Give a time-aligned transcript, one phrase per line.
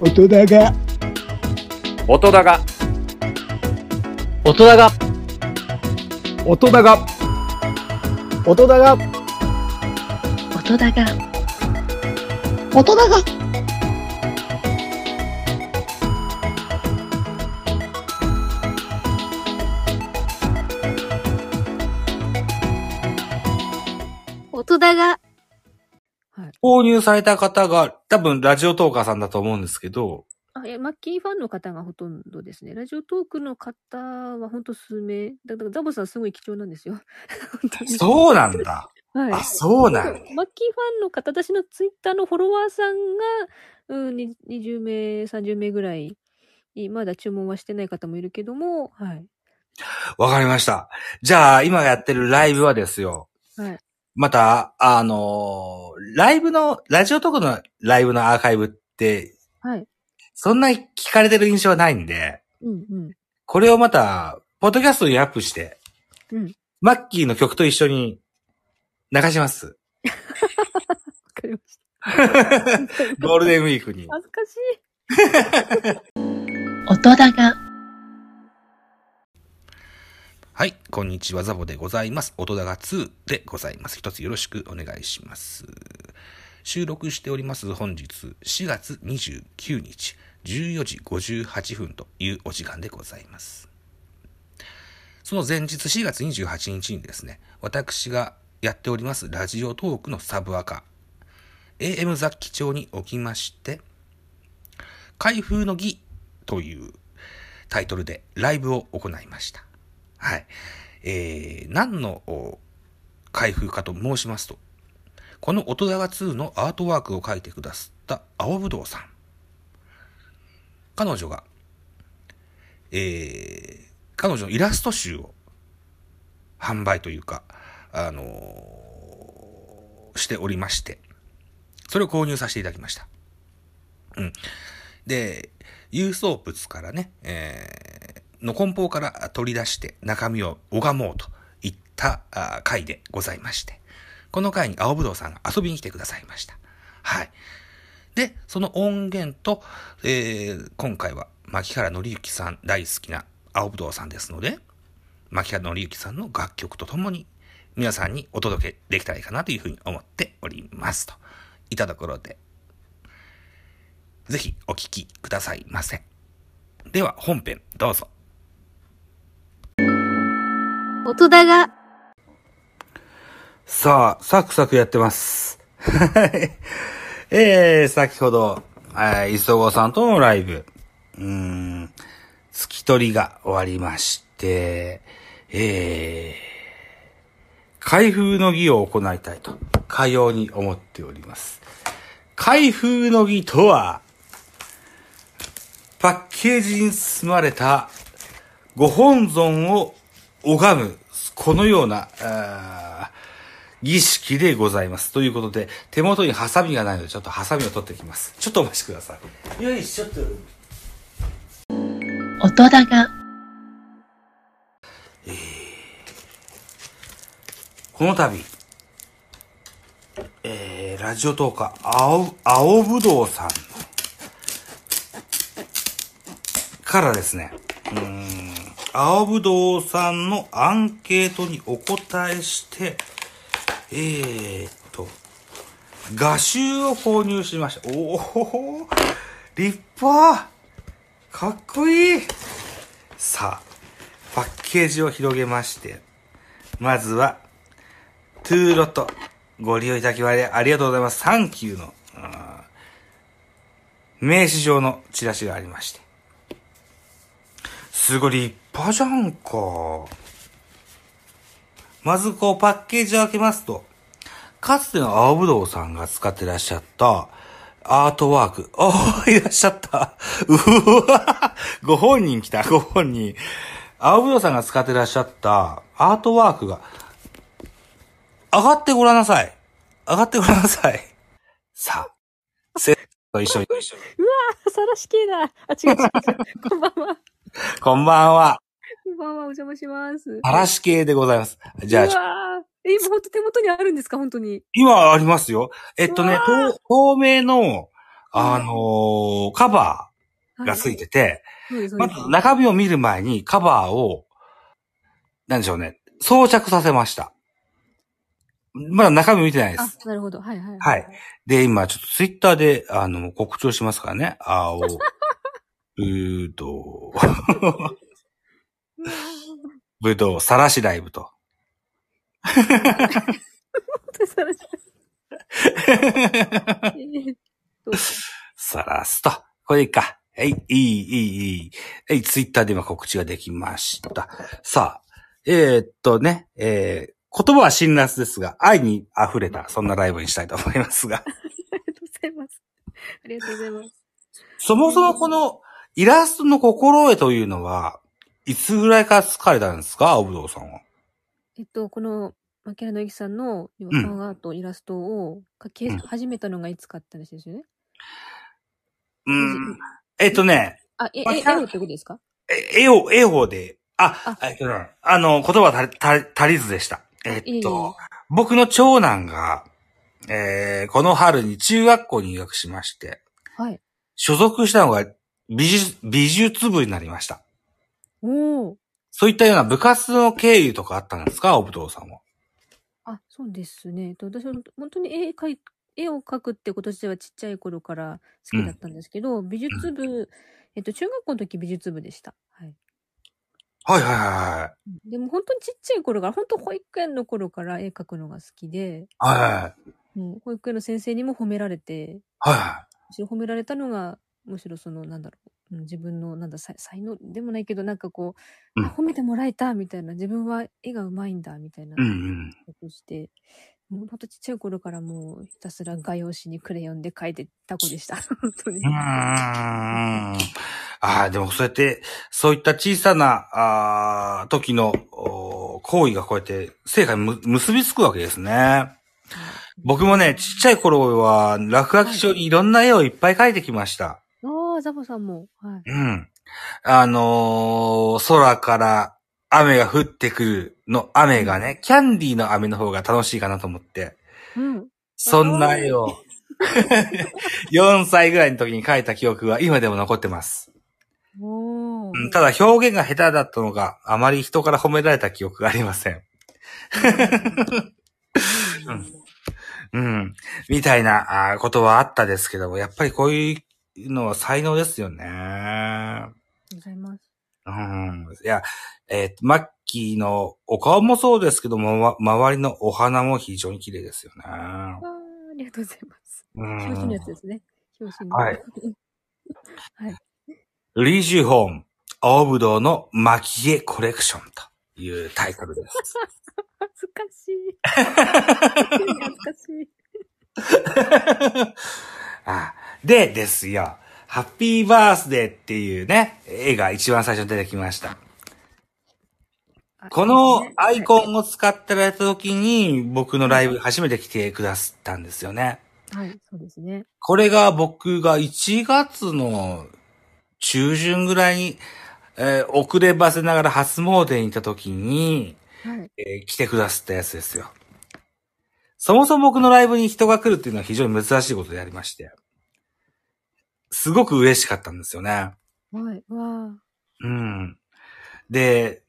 [0.00, 0.74] 音だが、
[2.08, 2.60] 音だが、
[4.44, 4.90] 音だが、
[6.44, 6.98] 音だが、
[8.44, 8.96] 音だが、
[10.56, 11.04] 音だが、
[12.74, 13.43] 音だが、
[26.64, 30.24] 購入された方が、多分ラジオトーカーさんだと思うんですけど、
[30.54, 32.74] あ、いや、マッキーファンの方がほとんどですね。
[32.74, 35.34] ラジオトークの方はほんと数名。
[35.44, 36.94] だからザボさんすごい貴重なんですよ。
[37.60, 38.88] 本当にそうなんだ。
[39.12, 39.32] はい。
[39.32, 40.20] あ、そうなんだ。
[40.34, 43.24] マッキーファンの方、私のツイッターのフォロワーさんが、
[43.88, 46.16] うん、に20名、30名ぐらい、
[46.88, 49.26] まだ注文はしてない方もいるけども、はい。
[50.18, 50.88] わかりました。
[51.20, 53.28] じゃあ、今やってるライブはですよ。
[53.56, 53.78] はい。
[54.14, 59.86] また、あのーライブの、ラジオトークのライブのアーカイブって、はい。
[60.34, 63.10] そんなに聞かれてる印象はないんで、うんうん。
[63.46, 65.78] これをまた、ポッドキャストにアップして、
[66.30, 68.20] うんマッキーの曲と一緒に
[69.10, 69.66] 流します。
[69.68, 69.72] わ
[71.34, 73.16] かりました。
[73.26, 74.06] ゴールデンウィークに。
[74.10, 74.84] 恥ずかしい。
[76.92, 77.54] 音だが、
[80.56, 82.32] はい、こんにちは、ザボでございます。
[82.36, 83.98] 音高2でございます。
[83.98, 85.64] 一つよろしくお願いします。
[86.62, 88.04] 収録しております本日
[88.44, 93.68] 4月29日14時58分というお時間でございます。
[95.24, 100.84] その前日4月28日にですね、私がやっておりますラジオトークのサブアカ、
[101.80, 103.80] AM 雑記帳におきまして、
[105.18, 105.98] 開封の儀
[106.46, 106.92] という
[107.68, 109.64] タイトルでライブを行いました。
[110.24, 110.46] はい。
[111.02, 112.58] えー、何の
[113.32, 114.58] 開封かと申しますと、
[115.40, 119.02] この音高2のアートワークを描いてくださった青ぶどうさん。
[120.96, 121.44] 彼女が、
[122.90, 123.84] えー、
[124.16, 125.34] 彼女のイラスト集を
[126.58, 127.42] 販売というか、
[127.92, 128.84] あのー
[130.16, 130.98] しておりまして、
[131.88, 133.06] それを購入させていただきました。
[134.16, 134.32] うん。
[135.06, 135.50] で、
[135.92, 141.26] 郵送物からね、えー、の梱包から取り出して中身を拝もうと
[141.62, 142.20] いった
[142.62, 143.80] 回でございまして、
[144.30, 146.58] この回に青ぶどうさんが遊びに来てくださいました。
[147.02, 147.30] はい。
[148.14, 149.62] で、その音源と、
[150.04, 154.58] えー、今回は牧原紀之さん大好きな青ぶどうさんですので、
[155.30, 157.26] 牧原紀之さんの楽曲とともに
[157.76, 161.06] 皆さんにお届けできたらいいかなというふうに思っております。
[161.06, 161.14] と
[161.70, 162.36] いたところで、
[164.28, 166.02] ぜひお聴きくださいませ。
[166.92, 168.13] では本編どうぞ。
[171.06, 171.70] 音だが、
[173.66, 175.60] さあ、サクサクやってます。
[175.78, 176.50] はい。
[177.30, 180.64] えー、先ほど、えー、磯子さんとのライブ、
[181.18, 181.92] うーん、
[182.52, 185.02] 月取りが終わりまして、
[185.50, 191.60] えー、開封の儀を行いたいと、かように思っております。
[192.34, 194.00] 開封の儀とは、
[195.98, 197.90] パッケージに包まれた
[198.74, 199.94] ご本尊を
[200.44, 200.98] 拝む、
[201.34, 202.08] このような、
[203.82, 205.12] 儀式でございます。
[205.12, 208.34] ということで、手元にハサミがないので、ちょっとハサミを取ってきます。
[208.38, 209.16] ちょっとお待ちくださ
[209.58, 209.62] い。
[209.62, 210.20] よいしょっと。
[212.44, 213.08] 音だが、
[217.94, 218.44] この度、
[220.42, 223.52] えー、ラジオトーカー、青、青ぶどうさんの、
[226.82, 227.52] からですね、
[227.92, 228.43] うーん、
[228.96, 232.96] 青ぶどうさんのアンケートにお答えして、
[233.90, 235.08] えーっと、
[236.14, 237.90] 画集を購入しました。
[237.98, 238.88] おお
[239.56, 240.48] 立派
[241.32, 242.20] かっこいい
[243.16, 243.62] さあ、
[244.32, 246.00] パッケージを広げまして、
[246.78, 247.38] まずは、
[248.44, 249.08] トゥーロット、
[249.60, 251.18] ご利用いただきましてありがとうございます。
[251.18, 252.62] サンキューの、ー
[254.20, 256.03] 名刺状のチラシがありまして。
[258.06, 259.50] すごい立派じゃんか。
[262.02, 263.82] まずこうパッケージを開けますと、
[264.60, 267.28] かつての青ぶどうさんが使ってらっしゃった
[267.82, 268.70] アートワーク。
[268.74, 270.18] おー、 いらっしゃった。
[270.46, 273.34] うわご本人来た、ご本人。
[273.98, 276.82] 青ぶどうさんが使ってらっしゃったアートワークが、
[278.52, 279.56] 上がってごらんなさい。
[280.06, 281.00] 上がってごらんなさい。
[281.72, 282.98] さあ、せ
[283.32, 283.66] と一緒に。
[283.72, 285.38] うわー、さらし系だ。
[285.40, 286.68] あ、違う違う違う。
[286.68, 287.16] こんばんは。
[287.80, 288.58] こんばんは。
[289.04, 290.40] こんばんは、お邪魔します。
[290.42, 291.58] 嵐系でございます。
[291.84, 294.62] じゃあえ今ほんと手元にあるんですか本当に？
[294.72, 295.70] 今ありますよ。
[295.96, 297.88] えっとね透透明の
[298.32, 301.42] あのーカバーがついてて、
[301.96, 302.28] まず。
[302.28, 304.26] 中身を見る前にカバーを、
[305.46, 307.32] なんでしょうね、装着させました。
[308.74, 310.40] まだ中身見てないであす。、なるほど。
[310.40, 310.78] はいはい。
[310.80, 311.06] はい。
[311.46, 314.36] で、今ちょっとツイッターで、あの、告知をしますからね。
[314.40, 314.80] 青、
[315.96, 317.12] ぶどう、
[320.00, 321.30] ぶどう、さらしライブと。
[328.56, 329.30] さらすと。
[329.64, 330.18] これでいいか。
[330.36, 331.70] はい、いい、いい、いい。
[332.08, 334.28] はい、ツイッターで今告知ができました。
[334.64, 335.04] さあ、
[335.46, 341.18] えーっとね、えー、言葉は辛辣ですが、愛に溢れた、そんなライブにしたいと思いますが。
[341.22, 342.62] ありがとうございます。
[343.24, 343.94] ありがとうございます。
[344.58, 345.60] そもそもこの
[345.96, 348.00] イラストの心得というのは、
[348.46, 350.10] いつぐらいから使かれたんですか？
[350.10, 350.80] 青ぶどうさんは。
[351.56, 357.62] えっと、この、牧原のゆきさんのフんァンアート、イラストを描きうん始めたのがいつかって話ですよね。
[359.26, 359.78] うん。
[360.18, 362.18] えっとね、あ、え、え、まあ絵をってことですか？
[362.48, 367.02] え絵を、絵をで、あ、あえっとね、あの、言葉足り足り足りずでした。
[367.24, 367.96] えっと、
[368.30, 369.64] 僕の長男が、
[370.28, 373.22] えー、この春に中学校に入学しまして、
[373.56, 373.80] はい。
[374.16, 375.06] 所属したのが
[375.48, 377.42] 美術、美術部になりました。
[378.22, 378.76] おー。
[379.10, 382.20] そういったような部活の経由とかあったんですか、おぶどうさんは。
[383.04, 384.08] あ、そうですね。
[384.08, 385.60] えっと私は本当に絵描い、
[385.96, 388.20] 絵を描くってこと自体はちっちゃい頃から
[388.50, 390.28] 好きだったんですけど、美術部、
[390.74, 392.34] えっと、中学校の時美術部でした。
[392.50, 392.74] はい。
[393.84, 394.74] はいはいは
[395.04, 399.16] でも本当にちっちゃい頃から、本当保育園の頃から絵描くのが好きで、い。
[399.18, 400.18] はいはい。
[400.18, 405.38] もう保育園の先生にも褒められて、はいはむしろ褒められたのが、むしろその、なんだろ
[405.72, 408.34] う、うん自分の、なんだ、才才能でもないけど、なんかこ
[408.76, 412.00] う、うんあ褒めてもらえた、みたいな、自分は絵が上手いんだ、みたいな、い。
[412.00, 412.56] うんうん。
[412.66, 413.30] ことして、
[413.90, 418.16] もうほんとちっちゃい頃からもうひたすら画用紙にクレヨンで描いてた子でした。
[418.40, 418.86] 本当にうー。
[418.86, 418.90] ん。
[418.92, 420.36] あ
[421.00, 428.88] あ、でもそうやって、そういった小さな、あー時の行為がこうやって成果にむ結びつくわけですね。
[429.84, 434.23] 僕もね、ちっちゃい頃は落書き帳にいろんな絵をいっぱい描いてきました。
[434.74, 435.46] ああ、ザボさんも。
[435.60, 435.82] はい。
[435.90, 436.28] うん。
[436.82, 439.16] あのー空から
[439.50, 444.16] 雨が降ってくるの雨がね、キャンディーの雨の方が楽しいかなと思って、
[444.56, 444.86] うん。
[445.16, 446.16] そんな絵を、
[447.72, 450.72] 4 歳ぐらいの時に描いた記憶は今でも残ってます。
[451.40, 452.12] おー。
[452.14, 456.22] うんただ表現が下手だったのがあまり人から褒められた記憶がありません。
[459.92, 460.34] うん。
[460.68, 463.62] みたいなことはあったですけども、やっぱりこういう
[463.96, 465.24] のは才能ですよね。
[465.24, 466.32] ありが
[466.70, 467.30] とうございます。
[467.66, 468.26] うん。
[468.44, 468.62] いや、
[469.08, 474.42] えーマッキーのお顔もそうですけども、ま、周りのお花も非常に綺麗ですよね。
[474.44, 476.46] あーありがとうございます。
[476.56, 477.62] うん表紙のやつですね。
[478.00, 478.36] 表紙の。
[478.36, 478.62] はい。
[479.96, 480.16] はい。
[480.96, 481.84] リージュホーム、
[482.20, 484.62] 青ぶどうの蒔絵コレクションと
[485.00, 485.96] いうタイトルです。
[486.80, 487.78] 恥ずかしい。
[487.84, 488.02] 恥
[489.00, 489.88] ずかしい。
[492.46, 492.74] あ
[493.04, 493.96] でですよ、
[494.26, 498.18] ハッピーバースデーっていうね、絵が一番最初に出てきました。
[499.98, 501.32] あこのアイコン。
[501.32, 505.80] ンを使ってられた時に、僕のライブ初めて来てくださったんですよね。
[506.12, 507.06] はい、そうですね。
[507.20, 509.86] これが僕が1月の
[510.60, 511.78] 中旬ぐらいに、
[512.36, 516.10] えー遅ればせながら初詣に行った時に、はい。
[516.18, 517.72] えー来てくださったやつですよ。
[519.06, 522.32] そもそも僕のライブに人が来るっていうのは非常に珍しいことでありまして、
[523.90, 525.50] すごく嬉しかったんですよね。
[525.92, 526.24] はい。
[526.30, 526.72] わあ。
[527.20, 527.76] うん。
[528.48, 529.02] で、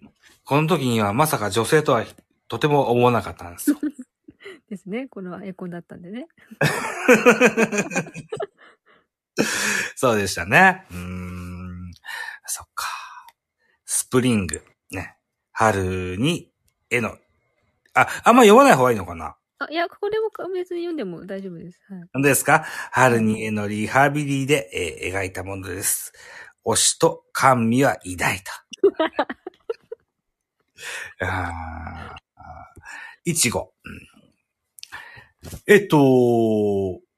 [0.44, 2.04] この時にはまさか女性とは
[2.50, 3.78] とても思わなかったんですよ。
[4.70, 5.08] ですね。
[5.08, 6.28] このアイコンだったんでね。
[9.96, 10.86] そうでしたね。
[10.92, 11.94] うーん。
[12.48, 12.86] そっか。
[13.86, 14.62] スプリング。
[14.92, 15.16] ね。
[15.54, 16.52] 春に、
[16.90, 17.18] 絵の、
[17.94, 21.79] あ、あんま読まない方がいいのかなあ、いや、これも別に読んでも大丈夫です。
[21.89, 22.01] はい。
[22.13, 22.65] 何ですか？
[22.91, 26.12] 春に絵のリハビリで、えー描いたものです。
[26.65, 28.43] 推しと甘味は偉大と。
[31.21, 33.71] あーいちご。
[33.83, 34.07] うん
[35.67, 35.97] えっと、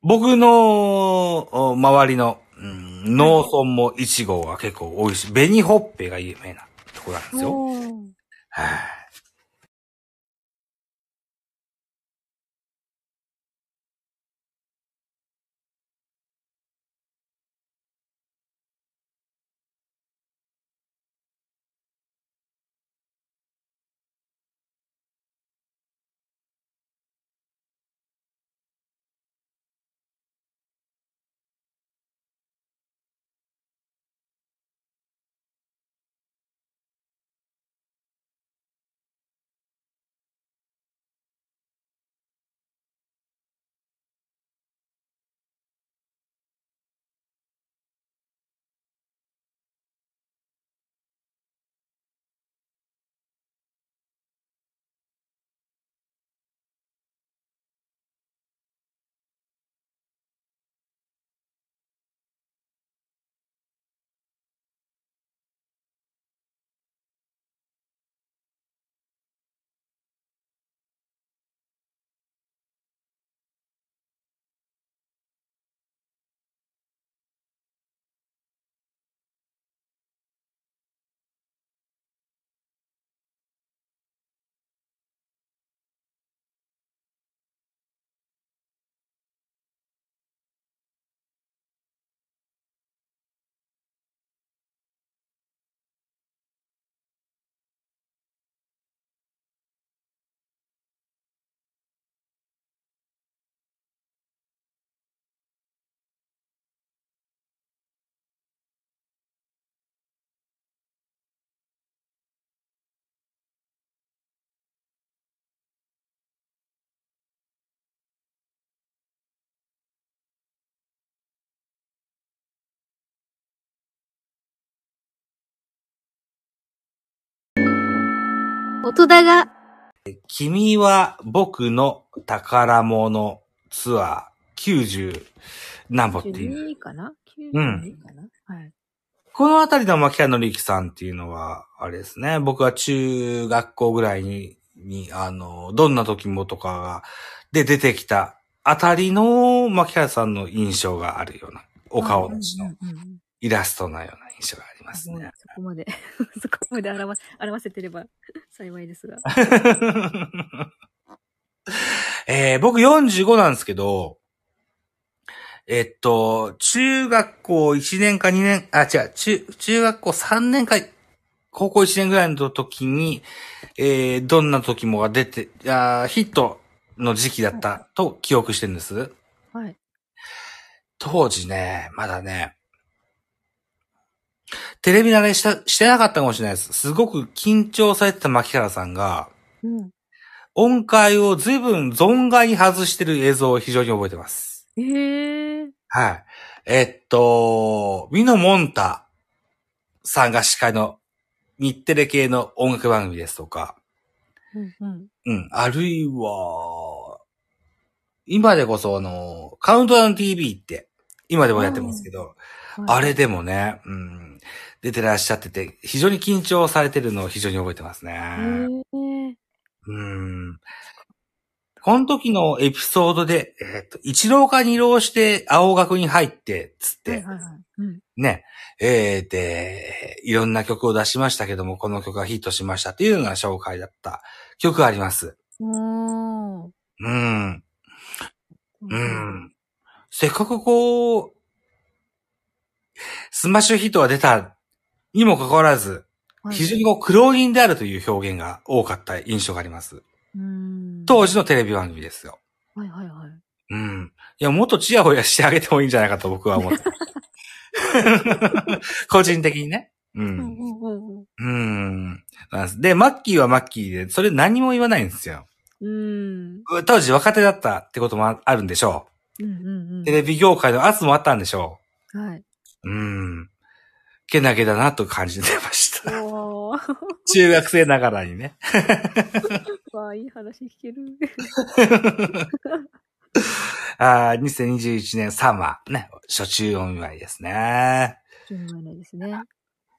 [0.02, 7.54] 僕のお周りの、うん農村もいちごが結構多いし、紅ほっぺが有名なところなんですよ。
[8.50, 8.68] はい
[128.88, 129.52] 音だが、
[130.30, 135.26] 君は僕の宝物ツアー90
[135.90, 136.72] 何歩っていう。
[136.72, 137.12] 92かな？
[137.54, 138.72] うん ?92 かな、はい。
[139.34, 142.40] このあたりの牧原の之さんっていうのは、あれですね。
[142.40, 147.04] 僕は中学校ぐらいに、に、あの、どんな時もとかが、
[147.52, 152.40] で出てきたあたりの牧原さんの印象があるような、お顔の
[153.42, 155.32] イラストのような印象がありますね。
[155.38, 155.86] そこまで、
[156.42, 158.06] そこまで表表せてれば
[158.52, 159.18] 幸いですが。
[162.28, 164.18] えー僕45なんですけど、
[165.68, 170.78] えっと、中学校1年か2年、あ、違う、中、中学校3年か、
[171.52, 173.22] 高校1年ぐらいの時に、
[173.78, 176.62] えーどんな時もが出て、あーヒット
[176.98, 179.12] の時期だったと記憶してるんです。
[179.54, 179.76] はい。
[181.00, 182.57] 当時ね、まだね、
[184.82, 186.74] テレビ慣れした、してなかったかもしれないです。
[186.74, 189.30] すごく緊張されてた牧原さんが、
[189.64, 189.90] うん。
[190.56, 194.68] 音階を随分存外に外してる映像を非常に覚えてます。
[194.78, 195.70] ええー。
[195.90, 196.24] はい。
[196.66, 199.08] えっと、ミノモンタ
[200.04, 200.98] さんが司会の
[201.60, 203.76] 日テレ系の音楽番組ですとか、
[204.56, 205.08] うんうん。
[205.26, 207.20] うん、あるいは、
[208.26, 210.88] 今でこそあの、カウントダウン TV って、
[211.30, 212.36] 今でもやってますけど、
[212.88, 214.27] あれでもね、うん、
[214.88, 218.14] 出てらっしゃってて、非常に緊張されてるのを非常に覚えてますね。
[218.14, 219.34] えー、
[219.86, 220.60] うん。
[221.84, 227.44] この時のエピソードで、えっ、と、一郎か二郎して青学に入って、つって、はいはいはい。
[227.80, 228.00] うん。
[228.16, 228.46] ね、
[228.80, 234.22] えー、で、いろんな曲を出しましたけども、この曲がヒットしましたっていうような紹介だった
[234.58, 235.38] 曲があります。
[235.60, 237.64] うん。
[238.82, 239.54] うん。
[240.12, 241.34] せっかくこう、
[243.32, 244.57] スマッシュヒットが出た
[245.18, 245.92] にもかかわらず、
[246.44, 250.02] はい非常にこう、苦労人であるという表現が多かった印象があります。
[250.34, 251.04] うん。
[251.06, 252.40] 当時のテレビ番組ですよ。
[252.74, 253.30] はいはいはい。
[253.72, 254.12] うん。
[254.40, 259.08] いや、もっとチヤホヤしてあげてもいいんじゃないかと僕は思ってます。
[259.10, 259.92] 個人的にね。
[260.16, 260.22] う。
[260.22, 262.24] うんんうん
[262.80, 265.48] でマッキーはマッキーで、それ何も言わないんですよ。
[265.82, 266.64] うん。
[266.86, 269.08] 当時若手だったってこともあるんでしょ
[269.40, 270.06] うんうんう。
[270.06, 271.80] テレビ業界の圧もあったんでしょ
[272.14, 272.30] うん。
[272.30, 272.40] はい。
[272.40, 272.46] う。
[272.84, 273.50] うん。
[274.28, 276.12] けなげだなと感じてました。
[277.32, 278.56] 中学生ながらにね。
[279.94, 281.18] わあ、いい話聞ける。
[284.00, 288.18] あー2021年サマーね、初中お見舞いですね。
[288.48, 289.42] 順番ないですね。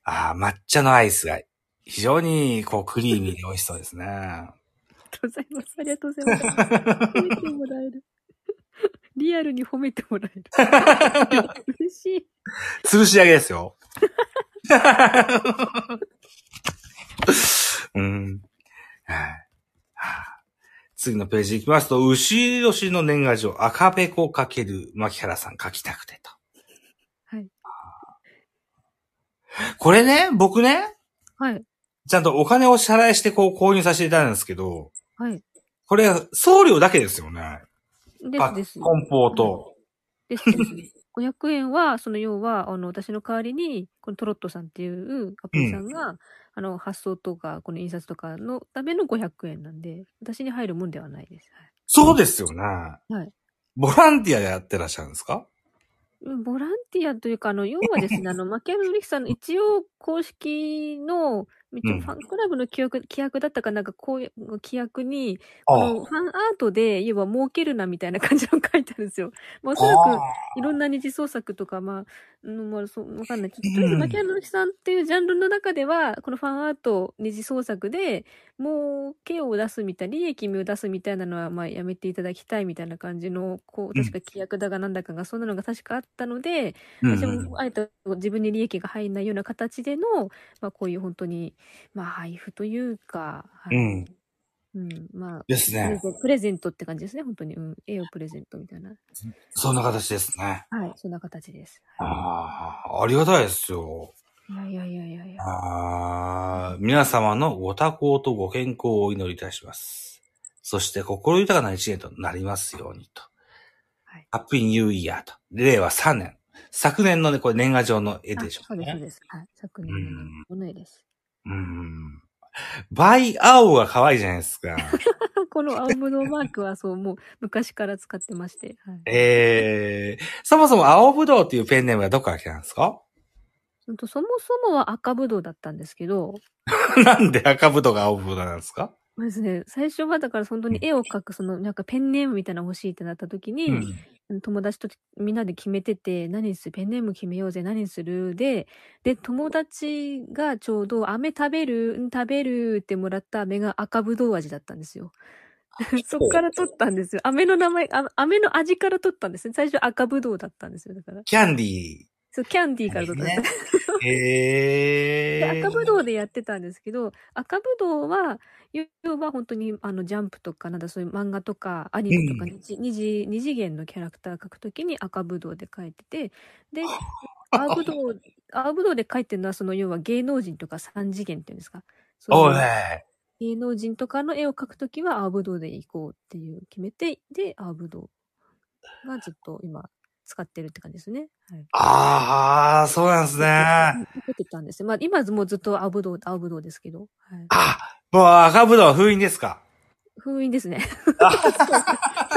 [0.04, 1.40] ああ、抹茶のアイスが
[1.84, 4.04] 非常にこうクリーミーで美味しそうですね。
[4.04, 4.54] あ
[4.90, 5.74] りがとうございます。
[5.78, 6.46] ありがとうございます。
[7.18, 8.04] 褒めてもらえる。
[9.16, 10.44] リアルに褒めてもらえる。
[11.78, 12.26] 嬉しい。
[12.84, 13.77] 吊るし上げですよ。
[17.94, 18.40] うん。
[19.04, 19.44] はいは
[19.94, 20.38] あ
[20.98, 26.30] 次のページ行きますと、牛年の年賀状、赤べこかける牧原さん書きたくてと。
[27.26, 27.46] はい。
[29.78, 30.96] これね、僕ね、
[31.36, 31.62] はい。
[32.08, 35.40] ちゃんとお金を支払いしてこう購入させていただいたんですけど、はい。
[35.86, 37.60] これ送料だけですよね。
[38.20, 38.80] ですです。
[38.80, 39.74] 梱包と。
[40.28, 40.97] ですです。
[41.18, 46.16] 500円は、その要は、あの、私の代わりに、このトロットさんっていうアプリさんが、
[46.54, 51.50] あの、発送とか、この印刷とかのための500円なんで、私に入るもんではないです。
[51.86, 52.62] そうですよね。
[53.08, 53.32] はい。
[53.76, 55.46] ボランティアでやってらっしゃるんですか？
[56.20, 69.32] うんボランティアというか、あの、要はですね、 あの、マキアルリキさんの一応公式の、ファンクラブの規約、規約だったかなんか、こういう規約に、あこのファンアートで、要は儲けるなみたいな感じの書いてあるんですよ。
[69.62, 70.22] まあ、おそらく、
[70.54, 72.04] いろんな二次創作とか、まあ、
[72.44, 73.50] うん、まあ、そう、わかんない。
[73.50, 78.24] ちょっと、とりあえず、うんマキアルリキさんっていうジャンルの中では、このファンアート二次創作で、
[78.60, 90.04] 儲けを出すみたい、利益を出すみたいなのは、まあ、やめていただきたいみたいな感じの、こう、確か規約だがなんだかが、そんなのが確かあったので、うん私もあえて自分に利益が入らないような形での、
[90.60, 91.56] まあ、こういう本当に、
[91.94, 94.17] まあ、配布というか、はいうん
[94.74, 96.00] うん、まあ、ですね。
[96.20, 97.54] プレゼントって感じですね、本当に。
[97.54, 98.92] うん、絵をプレゼントみたいな。
[99.50, 100.66] そんな形ですね。
[100.70, 101.82] はい、そんな形です。
[101.96, 104.14] はああ、ありがたいですよ。
[104.50, 105.42] い、いやいやいやいやいや。
[105.42, 110.22] ああ、皆様のご多幸とご健康をお祈りいたします。
[110.62, 113.22] そして心豊かな一年となりますようにと。
[114.04, 115.34] はいハッピーニューイヤーと。
[115.50, 116.36] 令和3年。
[116.70, 119.06] 昨年のね、これ年賀状の絵あでしょそうです、そうね。
[119.06, 119.20] です。
[119.28, 121.04] はい、昨年のこの絵です。
[121.46, 122.22] うん。
[122.90, 124.76] 倍青が可愛いじゃないですか。
[125.50, 128.76] この青ぶどうマークはそう、もう昔から使ってまして。
[128.84, 133.00] はい、ええそもそも青ぶどうっていうペンネームはどこから来たんですか？
[133.86, 136.34] うんとそもそもは赤ぶどうだったんですけど、
[137.04, 138.94] なんで赤ぶどうが青ぶどうなんですか？
[139.16, 143.94] まあですね、最初はだから本当に絵を描く、そのなんかペンネームみたいなの欲しいってなった時に、うん。
[144.42, 148.66] 友達とみんなで決めてて、何にするペンネーム決めようぜ、何にするで、
[149.02, 155.12] で、友達がちょうど、飴食べるうん食べるってもらった飴が赤ぶどう味だったんですよ。
[156.06, 157.20] そっから取ったんですよ。
[157.24, 159.54] 飴の名前、あ飴の味から取ったんですね。
[159.54, 160.94] 最初赤ぶどうだったんですよ。
[160.94, 161.24] だから。
[161.24, 163.44] キャンディそう、キャンディーから取ったんです。
[163.92, 164.08] ー。
[164.08, 165.66] へで、ー。
[165.66, 168.38] 赤ぶどうでやってたんですけど、赤ぶどうは、
[168.72, 176.32] 要は本当にあのジャンプとか、なんだそういう漫画とかアニメとかうん二次,、二次二次元のキャラクター描くときに赤ぶどうで描いてて、
[176.72, 176.82] で、
[177.50, 178.20] 青ぶどう、
[178.52, 181.82] 青ぶどうで描いてるのはその要は芸能人とか三次元っていうんですか？
[182.18, 182.58] そうおいいう
[183.40, 188.10] 芸能人とかの絵を描くときは青ぶどうで行こうっていう決めて、で、青ぶど
[189.04, 189.90] うがずっと今
[190.28, 191.28] 使ってるって感じですね。
[191.50, 191.66] はい。
[191.72, 193.46] ああ、そうなんですね。
[193.46, 194.86] あ、残ってたんですよ。
[194.88, 197.00] まあ今もうずっと青ぶどう、青ぶどうですけど。
[197.00, 197.08] はい。
[198.12, 199.60] もう赤ぶどう封印ですか？
[200.20, 200.84] 封印ですね。
[201.20, 201.30] あ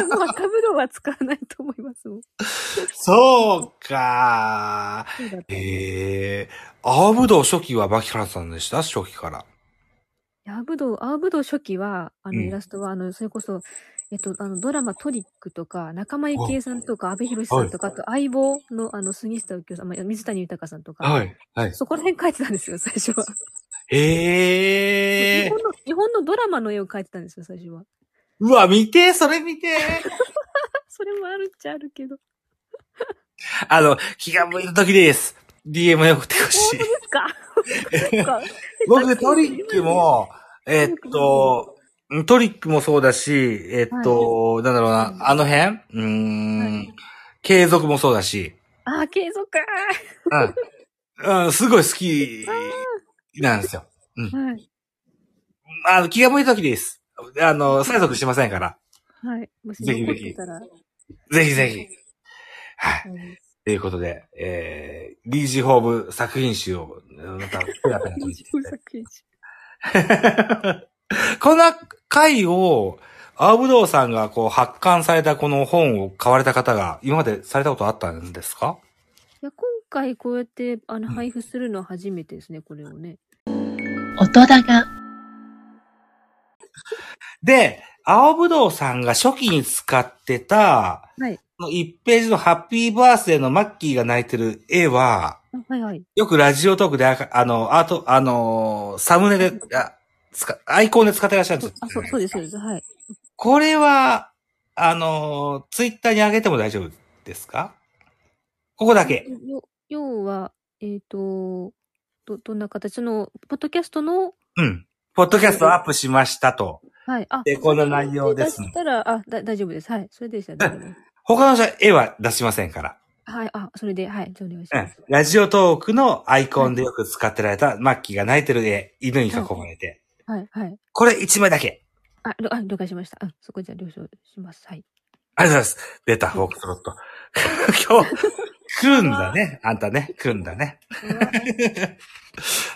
[0.04, 2.21] もう赤ぶどうは使わないと思いますもん。
[2.93, 5.54] そうかそうだった。
[5.54, 6.49] へえ。
[6.84, 8.77] 青ぶどう初期は牧原さんでした？
[8.84, 9.45] 初期から。
[10.47, 13.62] 青ぶどう、青ぶどう初期は、あのうんイラストは、あの、それこそ、
[14.12, 21.38] えっと、あの、ドラマトリックとか、仲間由紀恵さんとか、阿部寛さんとか、あと相棒の、あの、杉下右京さん、まあ水谷豊さんとか、はい。
[21.56, 21.74] はい。
[21.74, 23.26] そこら辺描いてたんですよ、最初は。
[23.88, 25.63] へえ日本。
[25.63, 27.84] の、日本のドラマの絵を描いてたんですよ、最初は。
[28.41, 29.78] うわ、見て、それ見て。
[30.89, 32.17] それもあるっちゃあるけど。
[33.69, 35.38] あの、気が向いた時です。
[35.65, 36.80] DM よくてほしい。
[36.80, 37.28] ですか？
[38.88, 40.28] 僕、 トリックも、
[40.65, 41.78] えっと、
[42.26, 43.32] トリックもそうだし、
[43.71, 45.67] えっと、なんだろうな、あの辺？
[45.67, 46.95] うーん、
[47.41, 49.60] 継続もそうだし、あー、継続か
[51.24, 51.45] うん。
[51.45, 52.45] うん、すごい好き
[53.41, 53.86] なんですよ。
[54.17, 54.69] ーはい。
[55.88, 57.02] あの、気が向いた時です。
[57.39, 58.78] あの、催促しませんから。
[59.21, 59.50] はい。
[59.63, 60.34] もしぜひぜひ。
[61.32, 61.88] ぜひぜひ。
[62.78, 63.12] はい。
[63.12, 69.24] はいということで、えー、リージホーム作品集を、また、ペラペラと見て作品集
[71.39, 71.65] この
[72.12, 73.00] 回を、
[73.38, 78.78] 青ぶどうさんがこう発刊されたこの本を買われた方が今までされたことあったんですか？
[79.41, 83.15] いや、今回こうやって、あの、うん配布するのは初めてですね、これをね。
[84.19, 84.86] 音だが、
[87.41, 91.38] で、青ぶどうさんが初期に使ってた、はい。
[91.58, 96.04] この1ページのハッピーバースデーのマッキーが泣いてる絵は、あはいはい。
[96.15, 99.93] よくラジオトークであ、あの、アート、あの、サムネで、あ
[100.31, 102.57] 使アイコンで使ってらっしゃるんですよあ、そう、そうです、そうです。
[102.57, 102.83] はい。
[103.35, 104.31] これは、
[104.75, 106.91] あの、ツイッターに上げても大丈夫
[107.25, 107.75] ですか？
[108.75, 109.27] ここだけ。
[109.45, 111.73] よ要は、えっ、と、
[112.25, 114.87] ど、どんな形その、ポッドキャストの、うん。
[115.13, 116.81] ポッドキャストアップしましたと。
[117.05, 117.27] はい。
[117.29, 119.91] あ、でこの内容です出したら、あ、だ、大丈夫です。
[119.91, 120.07] はい。
[120.09, 120.99] それでしたら大丈夫です。
[121.23, 122.97] 他の人は絵は出しませんから。
[123.25, 123.49] はい。
[123.53, 124.31] あ、それで、はい。
[124.33, 124.97] じゃあお願いしうんます。。
[125.07, 130.00] ラジオトークのアイコンでよく使ってられたマッキーが泣いてる絵、犬に囲まれて。
[130.31, 130.47] はい。
[130.49, 130.77] はい。
[130.93, 131.83] これ1枚だけ。
[132.23, 133.17] あ、了あ了解しました。
[133.25, 134.65] あ、そこじゃあ了承します。
[134.65, 134.85] はい。
[135.35, 136.01] ありがとうございます。
[136.05, 136.95] 出た、フォークスロット。
[137.89, 138.15] 今日、
[138.79, 139.59] 来るんだね。
[139.61, 140.13] あんたね。
[140.17, 140.79] 来るんだね。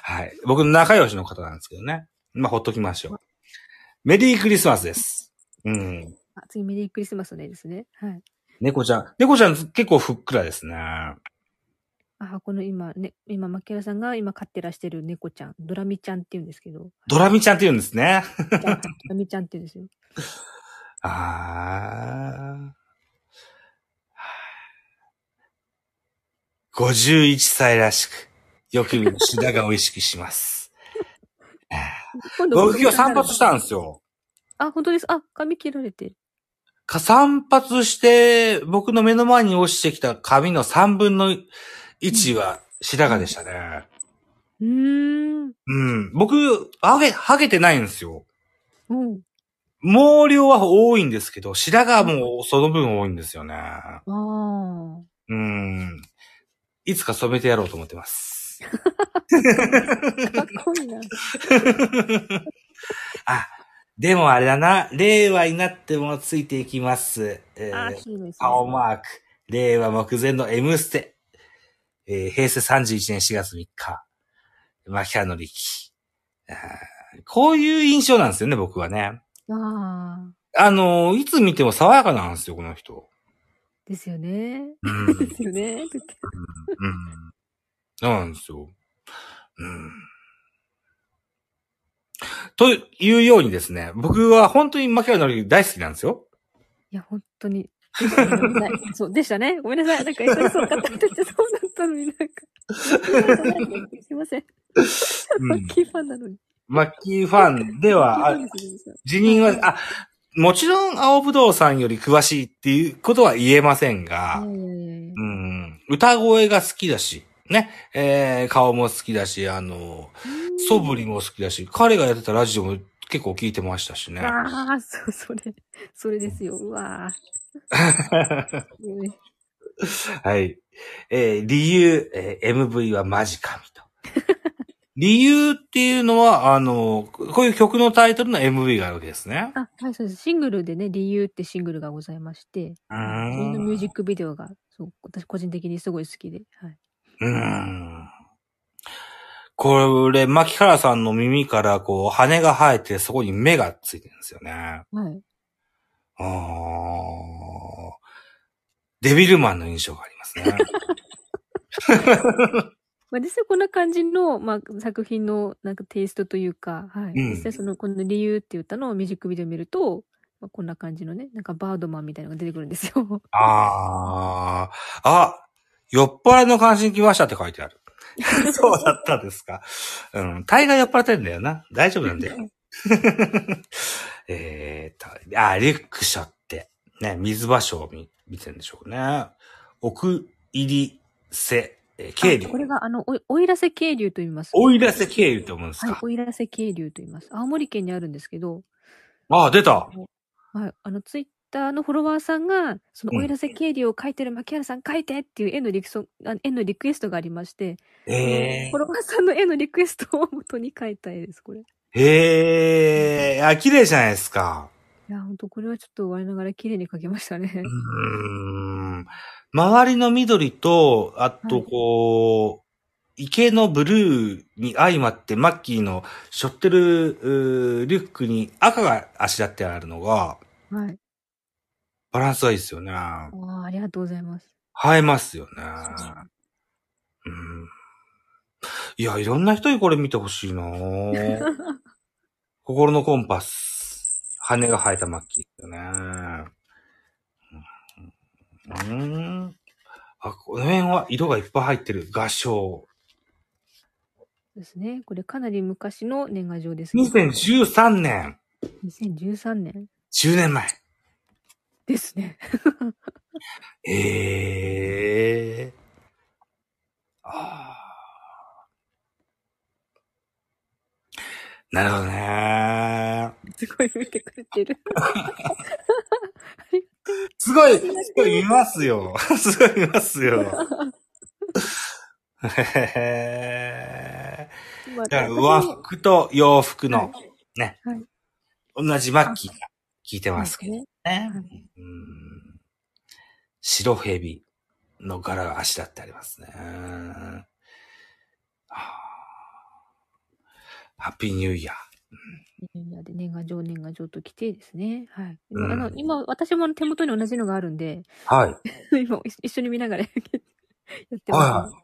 [0.02, 0.34] はい。
[0.46, 2.08] 僕の仲良しの方なんですけどね。
[2.34, 3.20] まあ、ほっときましょう。
[4.04, 5.34] メリークリスマスです。
[5.64, 6.14] うん。
[6.36, 7.86] あ次、メリークリスマスの絵ですね。
[8.02, 8.22] はい。
[8.60, 9.14] 猫ちゃん。
[9.18, 10.76] 猫ちゃん結構ふっくらですね。
[12.20, 18.24] あ、この今、ね、今、マキラさんが今飼ってらしてる猫ちゃん、ドラミちゃんって言うんですけど、ドラミちゃんって言うんですね。
[18.50, 19.86] ドラミちゃんって言うんですよ。
[21.02, 22.76] あー。
[26.76, 28.30] 51歳らしく、
[28.72, 30.74] よく見る白髪を意識します。
[32.38, 34.02] 今僕今日散髪したんですよ。
[34.58, 35.06] あ、本当です。
[35.10, 36.16] あ、髪切られてる。
[36.86, 41.44] か散髪して、僕の目の前に落ちてきた髪の3分の1
[42.36, 43.86] は白髪でしたね。
[44.62, 45.54] うーん。
[45.68, 46.14] うん。
[46.14, 48.26] 僕、ハゲ、ハゲてないんですよ。
[48.90, 49.22] うん。
[49.82, 53.56] 毛量は多いんですけど、白髪もその分多いんですよね。
[53.56, 54.12] ああ。
[55.30, 56.02] うん。
[56.86, 58.62] いつか染めてやろうと思ってます。
[58.64, 58.70] か
[60.44, 61.00] っこいいな。
[63.26, 63.48] あ、
[63.98, 64.88] でもあれだな。
[64.92, 67.42] 令和になってもついていきます。
[67.56, 68.34] えーあー、そうです、ね。
[68.40, 69.04] 顔マーク。
[69.48, 71.15] 令和目前の M ステ。
[72.08, 74.06] えー平成31年4月3日。
[74.86, 75.52] 牧原の力。
[77.26, 79.22] こういう印象なんですよね、僕はね。
[79.50, 80.64] ああ。
[80.66, 83.10] あのーいつ見ても爽やかなんですよ、この人。
[83.88, 84.62] ですよね。
[85.20, 85.84] ですよね。
[86.80, 87.34] うん
[87.98, 88.70] そうなんですよ。
[89.58, 89.92] うん。
[92.58, 96.28] というようにですね、僕は本当に牧原のり大好きなんですよ。
[96.92, 97.70] いや、本当に。
[98.94, 99.60] そう、でしたね。
[99.62, 100.04] ごめんなさい。
[100.06, 102.24] なんか、そうそうかったそうだったのになんか。
[102.74, 102.96] す
[104.12, 104.44] いません。
[105.40, 105.48] うん。
[105.48, 106.36] マッキーファンなのに。
[106.68, 108.38] マッキーファンでは、あ
[109.04, 109.76] 辞任は、あ、
[110.36, 120.10] もちろん青ぶどうさんより詳しいっていうことは言えませんが、うん、歌声が好きだし、ね、えー、顔も好きだし、あの、
[120.68, 122.78] 素振りも好きだし、彼がやってたラジオも
[123.10, 124.22] 結構聞いてましたしね。
[124.22, 125.54] ああ、そう、それ、
[125.94, 126.58] それですよ。
[126.58, 128.66] うわー。
[128.84, 129.25] う ん
[130.24, 130.58] はい。
[131.10, 133.84] えー理由、えー MV はマジ神と。
[134.98, 139.52] 理由っていうのは、あの、こういう曲のタイトルの MV があるわけですね。
[139.56, 140.22] あ、はい、そうです。
[140.22, 143.02] シングルでね、理由ってシングルがございまして、うそれ
[143.52, 143.78] のミュー。
[143.78, 146.78] ジックビデオが、そう、私個人的にすごい好きで、はい。
[147.22, 148.10] うーん。
[149.58, 154.84] これ、牧原さんの耳からこう、羽が生えて、そこに目がついてるんですよね。
[154.92, 155.22] はい。
[156.18, 156.75] あー
[159.06, 160.58] デビルマンの印象がありますね。
[163.12, 167.14] まあ、実際こんな感じの、まあ、作品のなんかテイストというか、はい。
[167.14, 170.04] うん実際その、この理由って言ったのをミュージックビデオ見ると、
[170.42, 173.22] まあ、こんな感じのね、なんかバードマンみたいなのが出てくるんですよ。
[173.32, 175.02] あー。
[175.04, 175.48] あ、
[175.92, 177.80] 酔っ払いの関心来ましたって書いてある。
[178.54, 179.62] そうだったんですか。
[180.14, 180.46] うん。
[180.46, 181.64] 大概酔っ払ってんだよな。
[181.72, 182.38] 大丈夫なんだよ。
[184.28, 189.28] えーと、あ、リュックショって、ね、水場所を見見てるんでしょうね。
[189.82, 192.58] 奥入りせ、えー、渓流あこ。
[192.58, 194.52] れが、あの、お奥入瀬渓流と言います。
[194.54, 196.00] 奥入らせ渓流って思うんですはい、か。
[196.02, 197.30] 奥入瀬渓流と言います。
[197.32, 198.64] 青森県にあるんですけど、
[199.30, 199.90] あ、出た。
[200.54, 211.62] はい、あの、ツイッターのフォロワーさんが、その、うん奥入瀬渓流を描いてる牧原さん描いてっていう絵のリクソあ絵のリクエストがありまして、えフォロワーさんの絵のリクエストを元に描いた絵です、これ。
[211.62, 211.66] いー、
[212.02, 214.70] へー、あ、綺麗じゃないですか。
[215.12, 217.52] や、ほんと、これはちょっと我ながら綺麗に描きましたね。
[217.54, 219.08] うーん。
[219.54, 222.66] 周りの緑と、あとこう、
[223.18, 230.38] 池のブルーに相まって、マッキーの背負ってるリュックに赤があしらってあるのが、
[230.70, 230.98] はい。
[232.12, 232.92] バランスがいいですよね。
[232.92, 234.56] ああ、ありがとうございます。
[234.86, 235.52] 映えますよね。
[237.26, 237.68] うん。
[238.98, 241.40] いや、いろんな人にこれ見てほしいなぁ
[242.64, 243.75] 心のコンパス。
[244.48, 245.80] 羽が生えたマッキーですよね。
[248.88, 248.94] うん。
[248.94, 248.94] う
[249.48, 249.56] ん
[250.20, 252.08] あ、この辺は色がいっぱい入ってる。
[252.12, 252.88] 画章。
[254.56, 255.02] ですね。
[255.06, 257.04] これかなり昔の年賀状ですけど。
[257.04, 258.38] 2013年。
[258.86, 260.68] 2013年10年前。
[261.88, 262.38] ですね。
[263.88, 265.74] ええ
[267.24, 268.68] ああ。
[271.72, 273.35] なるほどね。
[273.58, 274.78] すごい見てくれてる。
[277.38, 279.16] すごい、すごい見ますよ。
[279.38, 280.42] すごい見ますよ。
[282.44, 284.50] へへ
[284.96, 287.12] まあだから和服と洋服の、
[287.56, 288.06] ね、はい
[288.78, 289.68] 同じマッキーが
[290.06, 290.86] 聞いてますけどね。
[291.06, 291.32] ね。
[291.34, 292.60] はいうん
[293.62, 294.44] 白蛇
[295.00, 296.48] の柄があしらってありますね。
[296.48, 297.46] は
[298.70, 298.86] あ
[300.98, 301.76] ハッピーニューイヤー。
[302.74, 305.08] みんなで年賀状年賀状と来てですね。
[305.12, 305.38] はい。
[305.52, 308.56] うんあの、今、私も手元に同じのがあるんで、はい。
[309.06, 310.04] 今一一緒に見ながら
[311.10, 311.76] やってはます、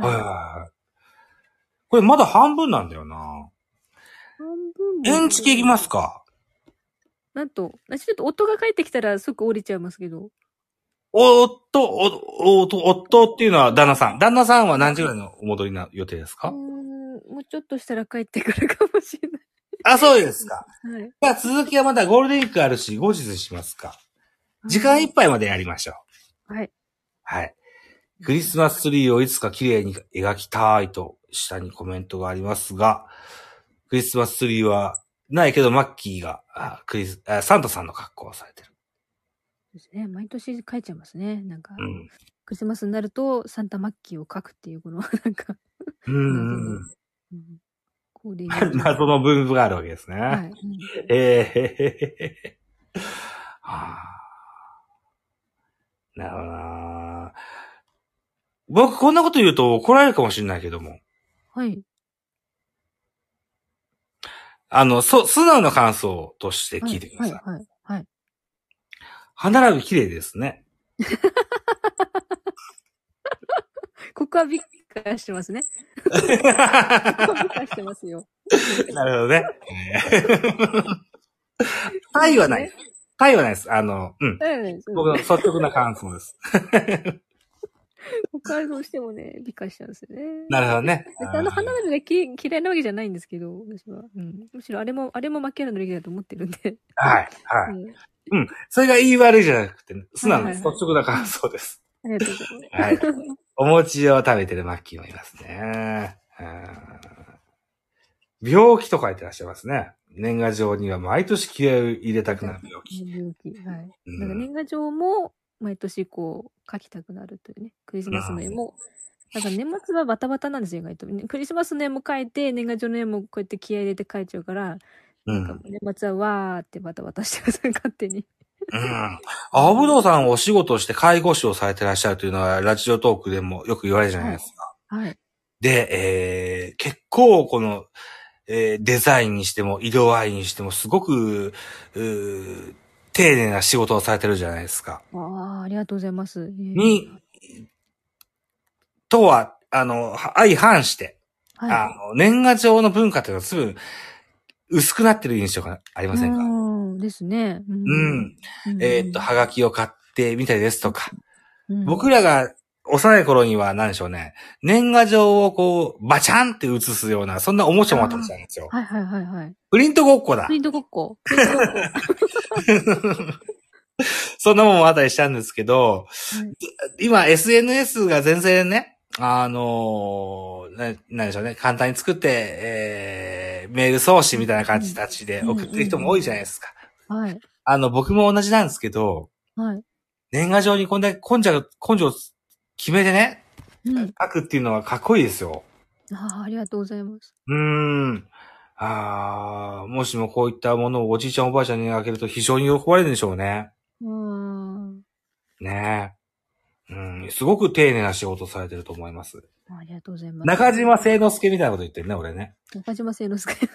[0.00, 0.70] はいはいはい。
[1.88, 3.50] これまだ半分なんだよな。
[4.38, 6.22] 半分もエンチケいきますか？
[7.34, 10.30] なんと、ちょっと夫が帰ってきたらすぐ降りちゃいますけど、
[11.12, 14.18] おっと、お、お、お、夫っていうのは旦那さん。
[14.18, 16.50] 旦那さんは何時ぐらいのお戻りな予定ですか？
[16.50, 19.27] ん、もうちょっとしたら帰ってくるかもしれない。
[19.92, 20.66] あ、そうですか。
[20.82, 21.02] はい。
[21.02, 23.98] じゃあ続きはまだゴールデンウィークあるし、後日にしますか。
[24.66, 25.94] 時間いっぱいまでやりましょ
[26.50, 26.54] う。
[26.54, 26.70] はい。
[27.22, 27.54] はい。
[28.24, 33.06] クリスマスツリーをいつか綺麗に描きたいと下にコメントがありますが、
[33.88, 38.72] クリスマスツリーはないけどマッキーがあクリスあサンタさんの格好をされてる。
[39.74, 40.08] ですね。
[40.08, 41.42] 毎年書いちゃいますね。
[41.42, 42.08] なんか、うん。
[42.44, 45.56] クリスマスになるとサンタマッキーを書くっていう、この、なんか、
[46.06, 46.86] うんうん
[48.32, 48.40] うん。
[48.40, 50.20] うん、こうで 謎の分布があるわけですね。
[50.20, 50.36] はい。
[50.36, 50.52] うん
[51.08, 51.18] ええへ
[51.62, 51.64] へ
[52.44, 52.58] へ。
[53.60, 54.08] はあ。
[56.14, 57.32] なるほどな
[58.68, 61.00] 僕こんなこと言うと怒られるかもしれないけども。
[61.54, 61.80] はい。
[64.70, 67.32] あの、そ、素直な感想として聞いてください。
[67.32, 68.04] はい、はい、はい。
[69.34, 70.66] 歯並び綺麗ですね。
[74.14, 75.62] ここはびっ化してますね。
[76.04, 78.26] 美化してますよ。
[78.92, 79.44] なるほどね。
[82.12, 82.72] タイはない。
[83.16, 83.72] タイはないです。
[83.72, 84.38] あの、うん。
[84.94, 86.38] 僕の率直な感想です。
[88.42, 90.46] 北海道してもね、美化しちゃうんですよね。
[90.48, 91.06] なるほどね。
[91.32, 94.04] あの花火がき嫌いなわけじゃないんですけど、私は。
[94.16, 94.48] うん。
[94.52, 96.76] むしろあれも、あれもマキアラの歴だと思ってるんで。
[96.94, 97.74] はい、はい。
[97.74, 97.94] うん
[98.30, 98.48] うん。
[98.68, 101.82] それが言い悪いじゃなくて、素直な率はいはい直な感想です。
[102.04, 103.04] ありがとうございます。
[103.04, 103.36] はい。
[103.56, 106.18] お餅を食べてるマッキーもいますね。
[106.40, 107.08] うん
[108.40, 109.92] 病気と書いてらっしゃいますね。
[110.10, 113.08] 年賀状には毎年気合を入れたくなる病気。
[113.10, 113.48] 病気。
[113.66, 113.90] はい。
[114.06, 117.72] うんなんか年賀状も、毎年こう、書きたくなるというね。
[117.84, 118.74] クリスマスの絵も。
[119.34, 121.06] なんか年末はバタバタなんですよ、意外と。
[121.06, 124.78] ねクリスマスの絵も描いて、年賀状の絵もこうやって気合い入れて描いちゃうから、
[125.26, 125.44] うん。
[125.44, 128.24] なんか年末はわーってバタバタしてます、勝手に。
[128.72, 129.18] うん。
[129.52, 134.74] 青ぶどうさんお仕事をして介護士をされてらっしゃるというのは、ラジオトークでもよく言われるじゃないですか。
[134.88, 135.16] はい。
[135.60, 137.84] で、えー、結構この、
[138.46, 141.52] えーデザインにしても、色合いにしても、すごく、
[141.94, 145.02] 丁寧な仕事をされてるじゃないですか。
[145.14, 145.18] あ
[145.60, 146.40] あ、ありがとうございます。
[146.40, 147.08] えーに、
[149.08, 151.18] とは、あの、は相反して、
[151.58, 153.74] あはの、年賀状の文化というのはすぐ
[154.70, 156.08] 薄くなってる印象がありい。
[156.08, 156.38] ませんか？
[156.98, 157.62] うんですね。
[157.68, 157.76] うう
[158.14, 158.36] ん。
[158.80, 162.50] えーっと、はがきを買ってみたりですとか、うん僕らが
[162.90, 164.32] 幼い頃には何でしょうね、
[164.62, 168.68] 年賀状をこう、バチャンって写すような、そんなおもちゃもあったんですよ。
[168.70, 169.52] はいはいはいはい。
[169.70, 170.52] プリントごっこだプ。
[170.54, 171.18] リントごっこ。
[174.38, 176.06] そんなもんもあったりしたんですけど、
[177.00, 186.72] 今 SNS が全然ね、あのーな、なんでしょうね、簡単に作って、えー、メール送信みたいな感じたちで送ってる人も多いじゃないですか。
[187.08, 187.40] はい。
[187.64, 189.82] あの、僕も同じなんですけど、はい。
[190.30, 191.52] 年賀状にこんだけ根性、
[191.88, 192.12] 根性
[192.76, 193.44] 決めてね、
[193.84, 194.06] うん。
[194.08, 195.62] 書くっていうのはかっこいいですよ。
[196.12, 197.34] ああ、ありがとうございます。
[197.46, 197.56] うー
[198.12, 198.28] ん。
[198.80, 203.72] あーもしもこういったものをおじいちゃんおばあちゃんにあげると非常に喜ばれるんでしょうね。
[204.00, 205.00] うん。
[205.60, 206.14] ね
[206.90, 206.94] え。
[206.94, 209.42] うん、すごく丁寧な仕事されてると思います。
[209.68, 210.46] ありがとうございます。
[210.46, 212.54] 中島聖之助みたいなこと言ってるね、俺ね。
[212.72, 213.54] 中島聖之助。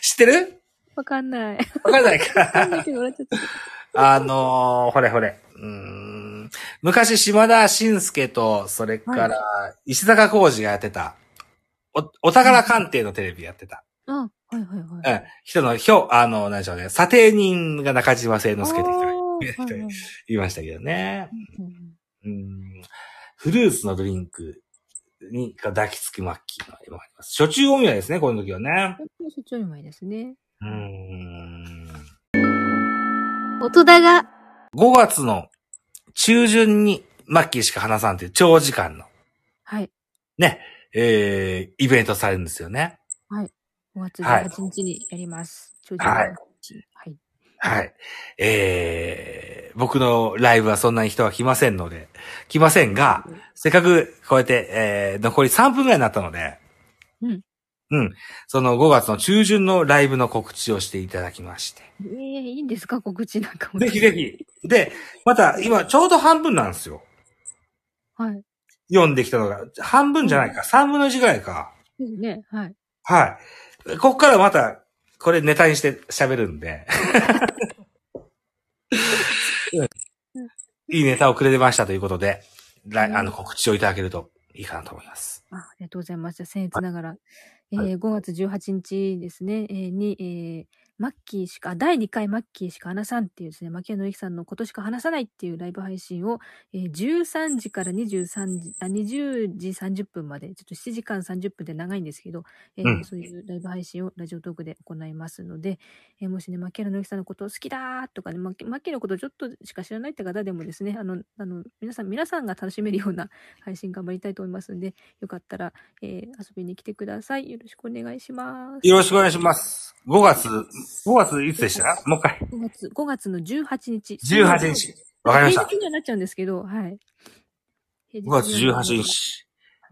[0.00, 0.57] 知ってる？
[0.98, 1.58] わかんない。
[1.84, 2.76] わかんないわかんか。
[2.76, 3.26] ないけど、笑っちゃっ
[3.92, 4.14] た。
[4.14, 5.38] あのー、ほれほれ。
[5.54, 6.50] うーん
[6.82, 9.40] 昔、島田紳介と、それから、
[9.86, 11.14] 石坂浩二がやってた、
[11.94, 13.84] お、お宝鑑定のテレビやってた。
[14.06, 15.12] あ、はいはいはい。
[15.12, 15.22] うん。
[15.44, 16.88] 人の、ひょ、あの、何でしょうね。
[16.88, 19.88] 査定人が中島聖之助って人がいはい
[20.26, 21.30] 言いましたけどね。
[21.58, 22.82] うんうん。
[23.36, 24.62] フルーツのドリンク
[25.30, 27.40] に、が抱きつくマッキーの絵もあります。
[27.40, 28.96] 初中お見合いですね、この時はね。
[29.20, 29.30] うん。
[29.30, 30.34] そっちより前ですね。
[30.60, 31.88] うーん。
[33.62, 34.28] 音だが、
[34.74, 35.48] 5月の
[36.14, 39.04] 中旬にマッキーしか話さんという長時間の
[39.64, 39.90] はい。
[40.38, 40.60] ね、
[40.94, 42.98] えー、イベントされるんですよね。
[43.98, 45.74] 5月はい18日にやります。
[45.82, 47.16] 長寿はいはい。
[47.60, 47.94] はい。
[48.38, 52.08] えー、僕のライブはそんなに人は来ませんので、
[52.46, 56.58] 来ませんが、せっかくこうやって、えー、残り3分ぐらいになったので、
[57.20, 57.40] うん。
[57.90, 58.14] うん。
[58.46, 61.82] その5月の中旬のライブの告知をしていただきまして。
[62.02, 63.00] ええいいんですか？
[63.00, 63.80] 告知なんかも。
[63.80, 64.12] ぜひぜ。
[64.12, 64.68] ひ。
[64.68, 64.92] で、
[65.24, 67.02] また今ちょうど半分なんですよ。
[68.14, 68.42] はい。
[68.92, 69.64] 読んできたのが。
[69.78, 70.62] 半分じゃないか。
[70.62, 71.72] 3分の1ぐらいか。
[71.98, 72.42] ね。
[72.50, 72.74] はい。
[73.04, 73.38] は
[73.88, 73.96] い。
[73.98, 74.82] ここからまた、
[75.18, 76.86] これネタにして喋るんで。
[79.72, 79.88] うん
[80.90, 82.40] いいネタをくれましたということで、
[82.86, 85.44] 来あの告知をいただけるといいかなと思います。
[85.50, 86.44] あありがとうございました。
[86.44, 87.16] 僭越ながら。
[87.72, 96.40] えー5月18日ですね、えーに、えーマッキーしか、第2回マッキーしか話さんっていうですね、牧野之さんの今年しか話さないっていうライブ配信を、
[96.72, 102.42] えー13時から23時、あ、20時30分まで、ちょっと7時間30分で長いんですけど、
[102.76, 105.78] えーうんそういうライブ配信をラジオトークで行いますので、
[106.20, 113.30] えーもしね、牧野之さんのことを好きだーとかね、マッキマッキーのことをちょっとしか知らないって方でもですね、あの、あの、皆さん、皆さんが楽しめるような
[113.62, 117.50] 配信頑張りたいと思いますので、よかったら、えー遊びに来てください。
[117.50, 118.86] よろしくお願いします。
[118.86, 119.94] よろしくお願いします。
[120.06, 120.48] 5月、
[121.06, 122.02] 5月いつでした？
[122.06, 122.38] もう一回。
[122.40, 124.14] 5月、5月の18日。
[124.14, 124.94] 18日。
[125.24, 125.70] わかりました平。
[125.70, 126.98] 日にはなっちゃうんですけど、はい。
[128.14, 129.02] 5月18。
[129.02, 129.46] 日。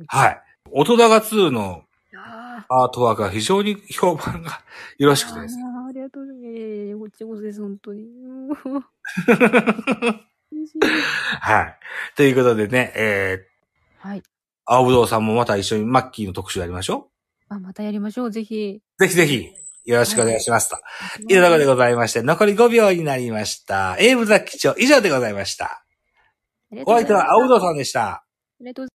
[0.09, 0.41] はい。
[0.73, 1.83] 音高2の
[2.15, 4.61] あアートワークが非常に評判が
[4.99, 5.63] よろしくてあですね。
[5.65, 6.49] ーありがとうございます。
[6.49, 8.05] いやいやいやこっちこそです、本当に。
[11.41, 11.79] はい。
[12.17, 14.23] ということでね、えー、はい。
[14.65, 17.09] 青ぶどうさんもまた一緒にマッキーの特集やりましょ
[17.49, 18.81] あ、またやりましょう、ぜひ。
[18.99, 19.03] う。
[19.03, 19.49] ぜひぜひ、
[19.87, 20.77] よろしくお願いしますと。
[21.29, 23.97] いうところでございまして、残り5秒になりました。
[23.99, 25.85] 英武ザ基調以上でございました。
[26.85, 28.25] お相手は青ぶどうさんでした。
[28.61, 28.96] りがとう